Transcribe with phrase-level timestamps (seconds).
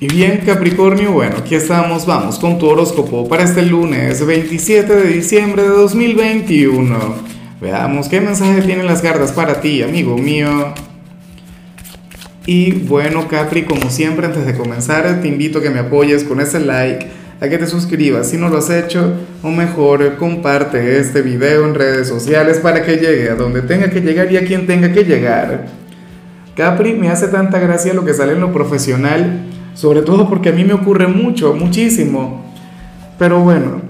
[0.00, 5.08] Y bien Capricornio, bueno, aquí estamos, vamos con tu horóscopo para este lunes 27 de
[5.08, 6.96] diciembre de 2021.
[7.60, 10.72] Veamos qué mensaje tienen las cartas para ti, amigo mío.
[12.46, 16.40] Y bueno Capri, como siempre antes de comenzar te invito a que me apoyes con
[16.40, 17.08] ese like,
[17.40, 21.74] a que te suscribas si no lo has hecho, o mejor comparte este video en
[21.74, 25.02] redes sociales para que llegue a donde tenga que llegar y a quien tenga que
[25.02, 25.66] llegar.
[26.54, 29.47] Capri, me hace tanta gracia lo que sale en lo profesional
[29.78, 32.42] sobre todo porque a mí me ocurre mucho, muchísimo.
[33.16, 33.80] Pero bueno,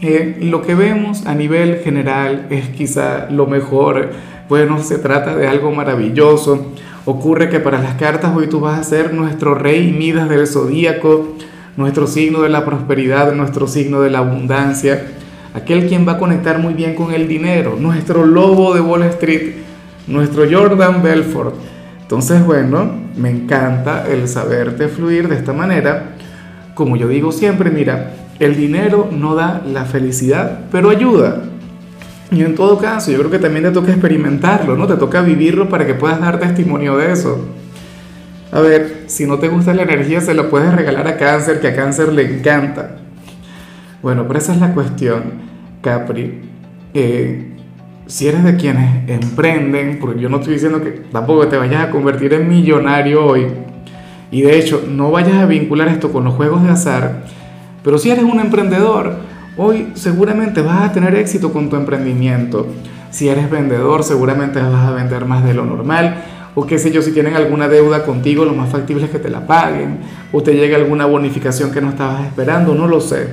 [0.00, 4.10] eh, lo que vemos a nivel general es quizá lo mejor.
[4.48, 6.68] Bueno, se trata de algo maravilloso.
[7.06, 11.34] Ocurre que para las cartas hoy tú vas a ser nuestro rey Midas del zodíaco,
[11.76, 15.06] nuestro signo de la prosperidad, nuestro signo de la abundancia,
[15.54, 19.54] aquel quien va a conectar muy bien con el dinero, nuestro lobo de Wall Street,
[20.06, 21.73] nuestro Jordan Belfort
[22.04, 26.16] entonces, bueno, me encanta el saberte fluir de esta manera.
[26.74, 31.44] Como yo digo siempre, mira, el dinero no da la felicidad, pero ayuda.
[32.30, 34.86] Y en todo caso, yo creo que también te toca experimentarlo, ¿no?
[34.86, 37.48] Te toca vivirlo para que puedas dar testimonio de eso.
[38.52, 41.68] A ver, si no te gusta la energía, se la puedes regalar a cáncer, que
[41.68, 42.96] a cáncer le encanta.
[44.02, 45.22] Bueno, pero esa es la cuestión,
[45.80, 46.42] Capri.
[46.92, 47.53] Eh,
[48.06, 51.90] si eres de quienes emprenden, porque yo no estoy diciendo que tampoco te vayas a
[51.90, 53.46] convertir en millonario hoy,
[54.30, 57.24] y de hecho no vayas a vincular esto con los juegos de azar,
[57.84, 59.16] pero si eres un emprendedor,
[59.56, 62.66] hoy seguramente vas a tener éxito con tu emprendimiento.
[63.10, 66.24] Si eres vendedor, seguramente vas a vender más de lo normal.
[66.54, 69.28] O qué sé yo, si tienen alguna deuda contigo, lo más factible es que te
[69.28, 69.98] la paguen.
[70.32, 73.28] O te llegue alguna bonificación que no estabas esperando, no lo sé.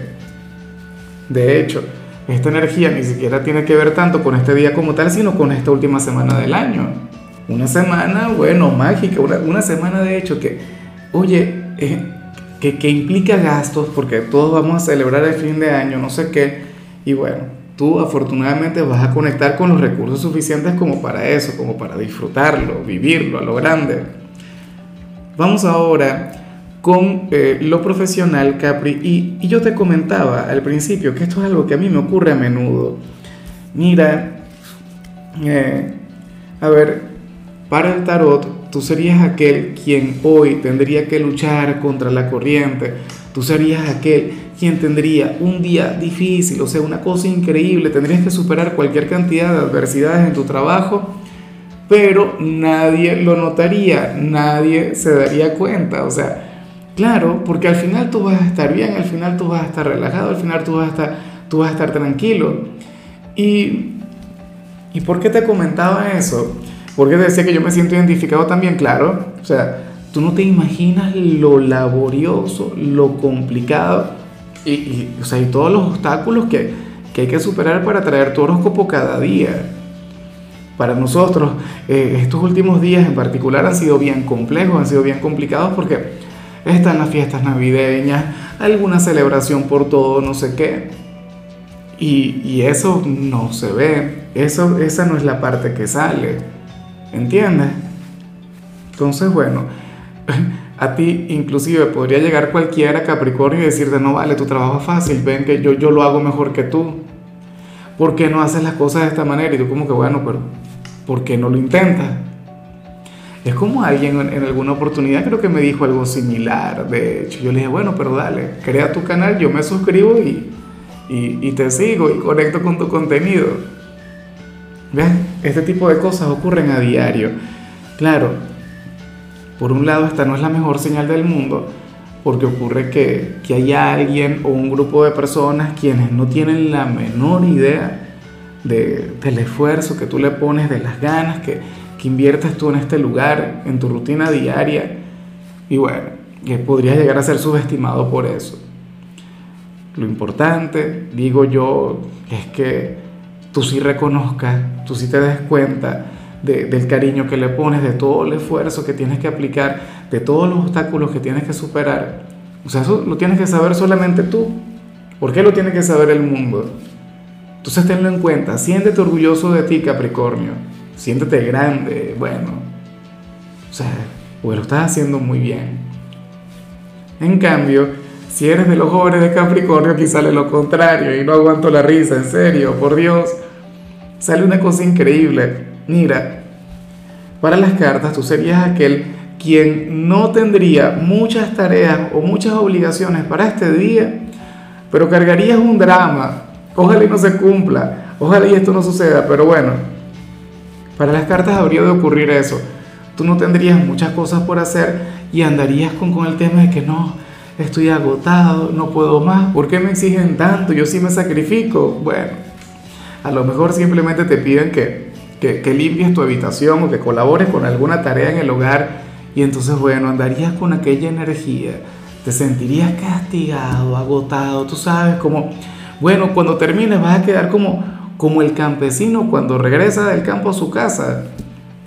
[1.30, 1.81] De hecho,
[2.27, 5.52] esta energía ni siquiera tiene que ver tanto con este día como tal, sino con
[5.52, 6.88] esta última semana del año.
[7.47, 10.59] Una semana, bueno, mágica, una, semana de hecho que,
[11.11, 11.99] oye, eh,
[12.59, 16.31] que, que implica gastos, porque todos vamos a celebrar el fin de año, no sé
[16.31, 16.61] qué,
[17.03, 21.77] y bueno, tú afortunadamente vas a conectar con los recursos suficientes como para eso, como
[21.77, 24.03] para disfrutarlo, vivirlo a lo grande.
[25.36, 26.40] Vamos ahora
[26.81, 28.99] con eh, lo profesional, Capri.
[29.42, 32.31] Y, yo te comentaba al principio que esto es algo que a mí me ocurre
[32.31, 32.97] a menudo.
[33.73, 34.43] Mira,
[35.43, 35.93] eh,
[36.59, 37.02] a ver,
[37.70, 42.93] para el tarot, tú serías aquel quien hoy tendría que luchar contra la corriente.
[43.33, 47.89] Tú serías aquel quien tendría un día difícil, o sea, una cosa increíble.
[47.89, 51.21] Tendrías que superar cualquier cantidad de adversidades en tu trabajo
[51.91, 56.05] pero nadie lo notaría, nadie se daría cuenta.
[56.05, 56.51] O sea,
[56.95, 59.87] Claro, porque al final tú vas a estar bien, al final tú vas a estar
[59.87, 61.17] relajado, al final tú vas a estar,
[61.49, 62.65] tú vas a estar tranquilo.
[63.35, 63.91] Y,
[64.93, 66.57] ¿Y por qué te comentaba eso?
[66.95, 69.27] Porque te decía que yo me siento identificado también, claro.
[69.41, 74.21] O sea, tú no te imaginas lo laborioso, lo complicado
[74.65, 76.73] y, o sea, y todos los obstáculos que,
[77.13, 79.71] que, hay que superar para traer tu horóscopo cada día.
[80.77, 81.52] Para nosotros,
[81.87, 86.13] eh, estos últimos días en particular han sido bien complejos, han sido bien complicados porque
[86.66, 88.26] están las fiestas navideñas,
[88.60, 90.89] alguna celebración por todo, no sé qué.
[91.99, 96.38] Y, eso no se ve, eso, esa no es la parte que sale,
[97.14, 97.67] ¿entiendes?
[98.92, 99.66] Entonces, bueno,
[100.80, 105.21] a ti inclusive podría llegar cualquiera Capricornio y decirte, no vale, tu trabajo es fácil,
[105.23, 107.02] ven que yo, yo lo hago mejor que tú.
[108.00, 109.54] ¿Por qué no haces las cosas de esta manera?
[109.54, 110.39] Y tú como que, bueno, pero
[111.05, 112.30] ¿por qué no lo intentas?
[113.43, 116.87] Es como alguien en, alguna oportunidad creo que me dijo algo similar.
[116.87, 120.52] De hecho, yo le dije, bueno, pero dale, crea tu canal, yo me suscribo y,
[121.09, 123.47] y, te sigo y conecto con tu contenido.
[124.93, 125.11] ¿Ves?
[125.41, 127.31] Este tipo de cosas ocurren a diario.
[127.97, 128.33] Claro,
[129.57, 131.68] por un lado esta no es la mejor señal del mundo,
[132.23, 136.85] porque ocurre que, que hay alguien o un grupo de personas quienes no tienen la
[136.85, 138.01] menor idea
[138.63, 141.59] de, del esfuerzo que tú le pones, de las ganas que
[142.01, 144.98] que inviertas tú en este lugar, en tu rutina diaria,
[145.69, 146.01] y bueno,
[146.44, 148.59] que podrías llegar a ser subestimado por eso.
[149.95, 152.01] Lo importante, digo yo,
[152.31, 152.98] es que
[153.51, 156.07] tú sí reconozcas, tú sí te des cuenta
[156.42, 160.50] del cariño que le pones, de todo el esfuerzo que tienes que aplicar, de todos
[160.50, 162.24] los obstáculos que tienes que superar.
[162.65, 164.47] O sea, eso lo tienes que saber solamente tú.
[165.19, 166.68] ¿Por qué lo tiene que saber el mundo?
[167.57, 172.51] Entonces tenlo en cuenta, siéntete orgulloso de ti, Capricornio siéntete grande, bueno,
[173.71, 173.92] o sea,
[174.44, 175.80] lo estás haciendo muy bien.
[177.19, 177.88] En cambio,
[178.31, 181.81] si eres de los jóvenes de Capricornio, aquí sale lo contrario y no aguanto la
[181.81, 183.31] risa, en serio, por Dios.
[184.19, 185.65] Sale una cosa increíble.
[185.88, 186.44] Mira,
[187.42, 189.06] para las cartas tú serías aquel
[189.42, 194.19] quien no tendría muchas tareas o muchas obligaciones para este día,
[194.92, 196.44] pero cargarías un drama.
[196.75, 200.00] Ojalá y no se cumpla, ojalá y esto no suceda, pero bueno,
[200.97, 202.61] para las cartas habría de ocurrir eso.
[203.15, 205.01] Tú no tendrías muchas cosas por hacer
[205.31, 207.15] y andarías con, el tema de que no,
[207.57, 210.73] estoy agotado, no puedo más, ¿por qué me exigen tanto?
[210.73, 211.99] Yo sí me sacrifico.
[212.03, 212.31] Bueno,
[213.23, 217.49] a lo mejor simplemente te piden que, que, que limpies tu habitación o que colabores
[217.49, 219.01] con alguna tarea en el hogar
[219.35, 221.79] y entonces, bueno, andarías con aquella energía,
[222.25, 225.51] te sentirías castigado, agotado, tú sabes, como,
[226.01, 227.83] bueno, cuando termines vas a quedar como,
[228.21, 231.23] como el campesino cuando regresa del campo a su casa,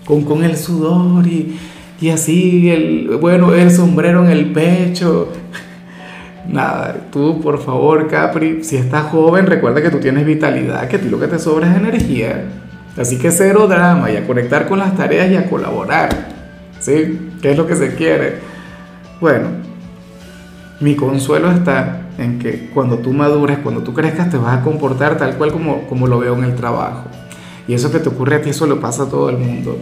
[0.04, 1.56] con, con el sudor y,
[2.00, 5.28] y así, el, bueno, el sombrero en el pecho.
[6.48, 11.02] Nada, tú por favor, Capri, si estás joven, recuerda que tú tienes vitalidad, que a
[11.02, 12.46] lo que te sobra es energía.
[12.96, 16.30] Así que cero drama y a conectar con las tareas y a colaborar.
[16.80, 17.30] ¿Sí?
[17.40, 18.38] ¿Qué es lo que se quiere?
[19.20, 19.50] Bueno,
[20.80, 25.18] mi consuelo está en que cuando tú madures, cuando tú crezcas, te vas a comportar
[25.18, 27.08] tal cual como, como lo veo en el trabajo.
[27.66, 29.78] Y eso que te ocurre a ti, eso lo pasa a todo el mundo.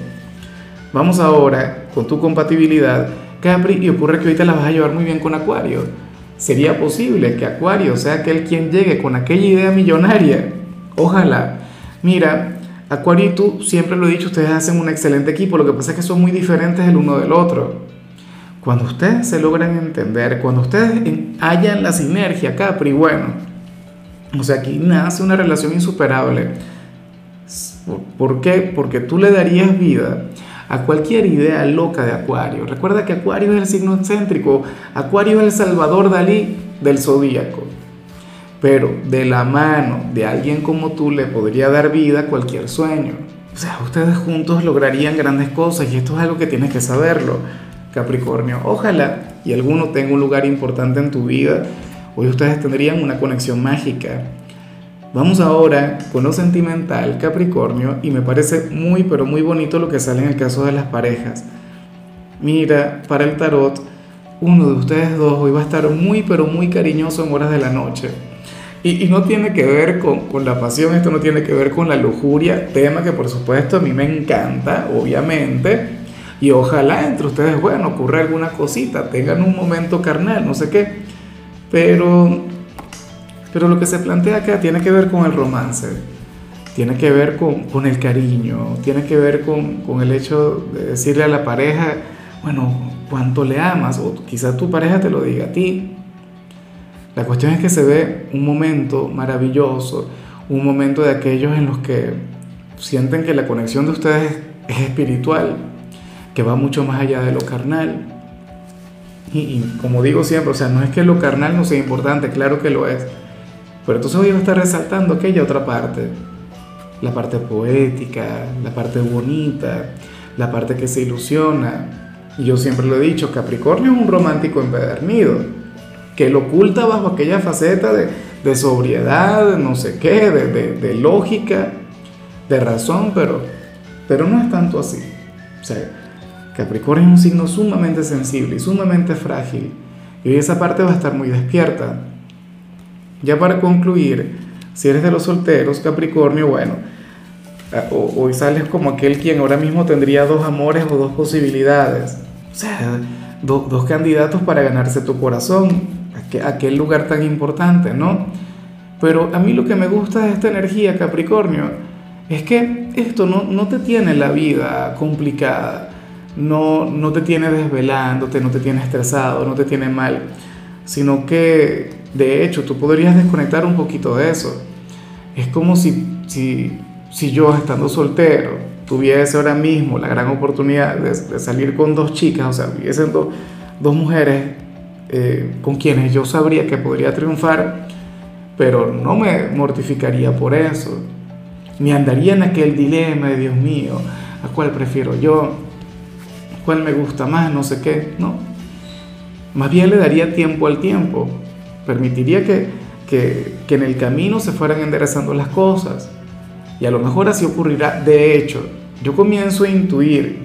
[0.92, 3.08] Vamos ahora con tu compatibilidad,
[3.40, 5.80] Capri, y ocurre que ahorita la vas a llevar muy bien con Acuario.
[6.36, 10.52] Sería posible que Acuario sea aquel quien llegue con aquella idea millonaria.
[10.96, 11.60] Ojalá.
[12.02, 12.58] Mira,
[12.88, 15.92] Acuario y tú, siempre lo he dicho, ustedes hacen un excelente equipo, lo que pasa
[15.92, 17.86] es que son muy diferentes el uno del otro.
[18.62, 21.02] Cuando ustedes se logran entender, cuando ustedes
[21.40, 23.26] hallan la sinergia, Capri, bueno,
[24.38, 26.50] o sea, aquí nace una relación insuperable.
[28.16, 28.72] ¿Por qué?
[28.74, 30.26] Porque tú le darías vida
[30.68, 32.64] a cualquier idea loca de Acuario.
[32.64, 34.62] Recuerda que Acuario es el signo excéntrico,
[34.94, 37.64] Acuario es el Salvador Dalí del zodíaco
[38.62, 43.14] pero de la mano de alguien como tú le podría dar vida a cualquier sueño.
[43.52, 47.40] O sea, ustedes juntos lograrían grandes cosas y esto es algo que tienes que saberlo,
[47.92, 48.60] Capricornio.
[48.64, 51.64] Ojalá y alguno tenga un lugar importante en tu vida.
[52.16, 54.22] Hoy ustedes tendrían una conexión mágica.
[55.14, 60.00] Vamos ahora con lo sentimental, Capricornio, y me parece muy, pero muy bonito lo que
[60.00, 61.44] sale en el caso de las parejas.
[62.40, 63.80] Mira, para el tarot,
[64.40, 67.58] uno de ustedes dos hoy va a estar muy, pero muy cariñoso en horas de
[67.58, 68.08] la noche
[68.84, 71.88] y, no tiene que ver con, con, la pasión, esto no tiene que ver con
[71.88, 76.01] la lujuria, tema que por supuesto a mí me encanta, obviamente,
[76.42, 80.88] y ojalá entre ustedes, bueno, ocurra alguna cosita, tengan un momento carnal, no sé qué,
[81.70, 82.46] pero,
[83.52, 85.86] pero lo que se plantea acá tiene que ver con el romance,
[86.74, 90.86] tiene que ver con, con el cariño, tiene que ver con, con el hecho de
[90.86, 91.98] decirle a la pareja,
[92.42, 95.92] bueno, cuánto le amas, o quizás tu pareja te lo diga a ti,
[97.14, 100.10] la cuestión es que se ve un momento maravilloso,
[100.48, 102.14] un momento de aquellos en los que
[102.78, 105.68] sienten que la conexión de ustedes es espiritual,
[106.34, 108.06] que va mucho más allá de lo carnal.
[109.32, 112.60] Y, como digo siempre, o sea, no es que lo carnal no sea importante, claro
[112.60, 113.06] que lo es,
[113.86, 116.08] pero entonces hoy va a estar resaltando aquella otra parte,
[117.00, 119.86] la parte poética, la parte bonita,
[120.36, 121.86] la parte que se ilusiona.
[122.38, 125.62] Y yo siempre lo he dicho, Capricornio es un romántico empedernido
[126.16, 128.08] que lo oculta bajo aquella faceta de,
[128.44, 131.72] de sobriedad, no sé qué, de, de, lógica,
[132.48, 133.40] de razón, pero,
[134.06, 135.02] pero no es tanto así.
[135.60, 136.01] O sea,
[136.56, 139.70] Capricornio es un signo sumamente sensible y sumamente frágil,
[140.24, 142.00] y hoy esa parte va a estar muy despierta.
[143.22, 144.38] Ya para concluir,
[144.74, 146.74] si eres de los solteros, Capricornio, bueno,
[147.90, 152.18] hoy sales como aquel quien ahora mismo tendría dos amores o dos posibilidades.
[152.52, 153.00] O sea,
[153.42, 156.02] dos candidatos para ganarse tu corazón
[156.40, 158.26] aquel lugar tan importante, ¿no?
[159.00, 161.70] Pero a mí lo que me gusta de esta energía, Capricornio,
[162.28, 165.90] es que esto no, no te tiene la vida complicada,
[166.36, 170.22] no, no te tiene desvelándote, no te tiene estresado, no te tiene mal,
[170.84, 174.62] sino que de hecho tú podrías desconectar un poquito de eso.
[175.36, 176.78] Es como si, si,
[177.10, 182.46] si yo estando soltero tuviese ahora mismo la gran oportunidad de, salir con dos chicas,
[182.46, 183.28] o sea, hubiesen dos,
[183.80, 184.52] dos mujeres
[185.08, 187.88] eh, con quienes yo sabría que podría triunfar,
[188.58, 190.98] pero no me mortificaría por eso,
[191.78, 193.94] ni andaría en aquel dilema de Dios mío,
[194.44, 195.52] a cuál prefiero yo,
[196.64, 198.34] cuál me gusta más, no sé qué, no.
[199.54, 201.28] Más bien le daría tiempo al tiempo,
[201.86, 202.68] permitiría que,
[203.08, 206.10] que, que en el camino se fueran enderezando las cosas,
[206.80, 208.00] y a lo mejor así ocurrirá.
[208.00, 208.66] De hecho,
[209.02, 210.40] yo comienzo a intuir,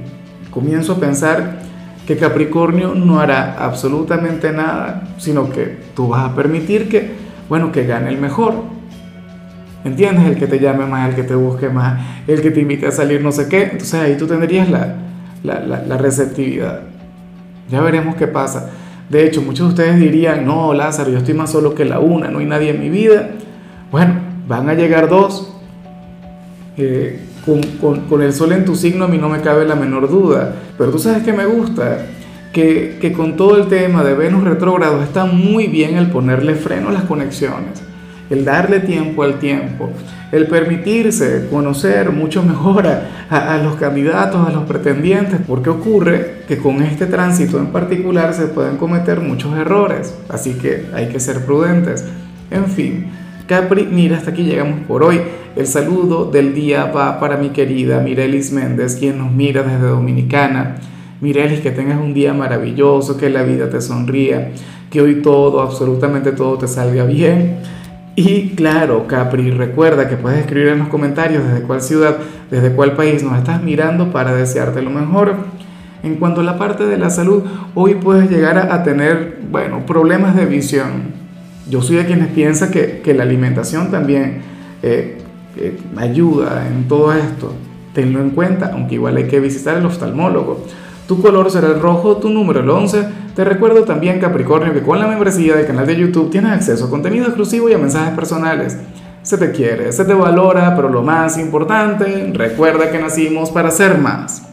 [0.51, 1.59] comienzo a pensar
[2.05, 7.11] que Capricornio no hará absolutamente nada, sino que tú vas a permitir que,
[7.49, 8.55] bueno, que gane el mejor.
[9.83, 10.25] ¿Entiendes?
[10.25, 12.91] El que te llame más, el que te busque más, el que te invite a
[12.91, 13.63] salir no sé qué.
[13.63, 14.95] Entonces ahí tú tendrías la,
[15.43, 16.81] la, receptividad.
[17.69, 18.69] Ya veremos qué pasa.
[19.09, 22.29] De hecho, muchos de ustedes dirían, no, Lázaro, yo estoy más solo que la una,
[22.29, 23.29] no hay nadie en mi vida.
[23.91, 24.15] Bueno,
[24.47, 25.53] van a llegar dos.
[26.77, 29.75] Eh, con, con, con, el sol en tu signo a mí no me cabe la
[29.75, 30.53] menor duda.
[30.77, 32.05] Pero tú sabes que me gusta,
[32.51, 36.89] que, que con todo el tema de Venus retrógrado está muy bien el ponerle freno
[36.89, 37.81] a las conexiones,
[38.29, 39.89] el darle tiempo al tiempo,
[40.31, 46.81] el permitirse conocer mucho mejor a, los candidatos, a los pretendientes, porque ocurre que con
[46.81, 52.05] este tránsito en particular se pueden cometer muchos errores, así que hay que ser prudentes.
[52.51, 53.07] En fin,
[53.47, 55.21] Capri, mira, hasta aquí llegamos por hoy.
[55.55, 60.75] El saludo del día va para mi querida Mirelis Méndez, quien nos mira desde Dominicana.
[61.21, 64.51] Mirelis, que tengas un día maravilloso, que la vida te sonría,
[64.91, 67.59] que hoy todo, absolutamente todo te salga bien.
[68.17, 72.17] Y claro, Capri, recuerda que puedes escribir en los comentarios desde cuál ciudad,
[72.51, 75.35] desde cuál país nos estás mirando para desearte lo mejor.
[76.03, 77.43] En cuanto a la parte de la salud,
[77.75, 81.15] hoy puedes llegar a, tener, bueno, problemas de visión
[81.69, 84.41] yo soy de quienes piensan que, que la alimentación también
[84.81, 85.17] eh,
[85.57, 87.53] eh, ayuda en todo esto.
[87.93, 90.65] Tenlo en cuenta, aunque igual hay que visitar el oftalmólogo.
[91.07, 93.07] Tu color será el rojo, tu número el 11.
[93.33, 96.89] Te recuerdo también, Capricornio, que con la membresía del canal de YouTube tienes acceso a
[96.89, 98.77] contenido exclusivo y a mensajes personales.
[99.21, 103.97] Se te quiere, se te valora, pero lo más importante, recuerda que nacimos para ser
[103.97, 104.46] más.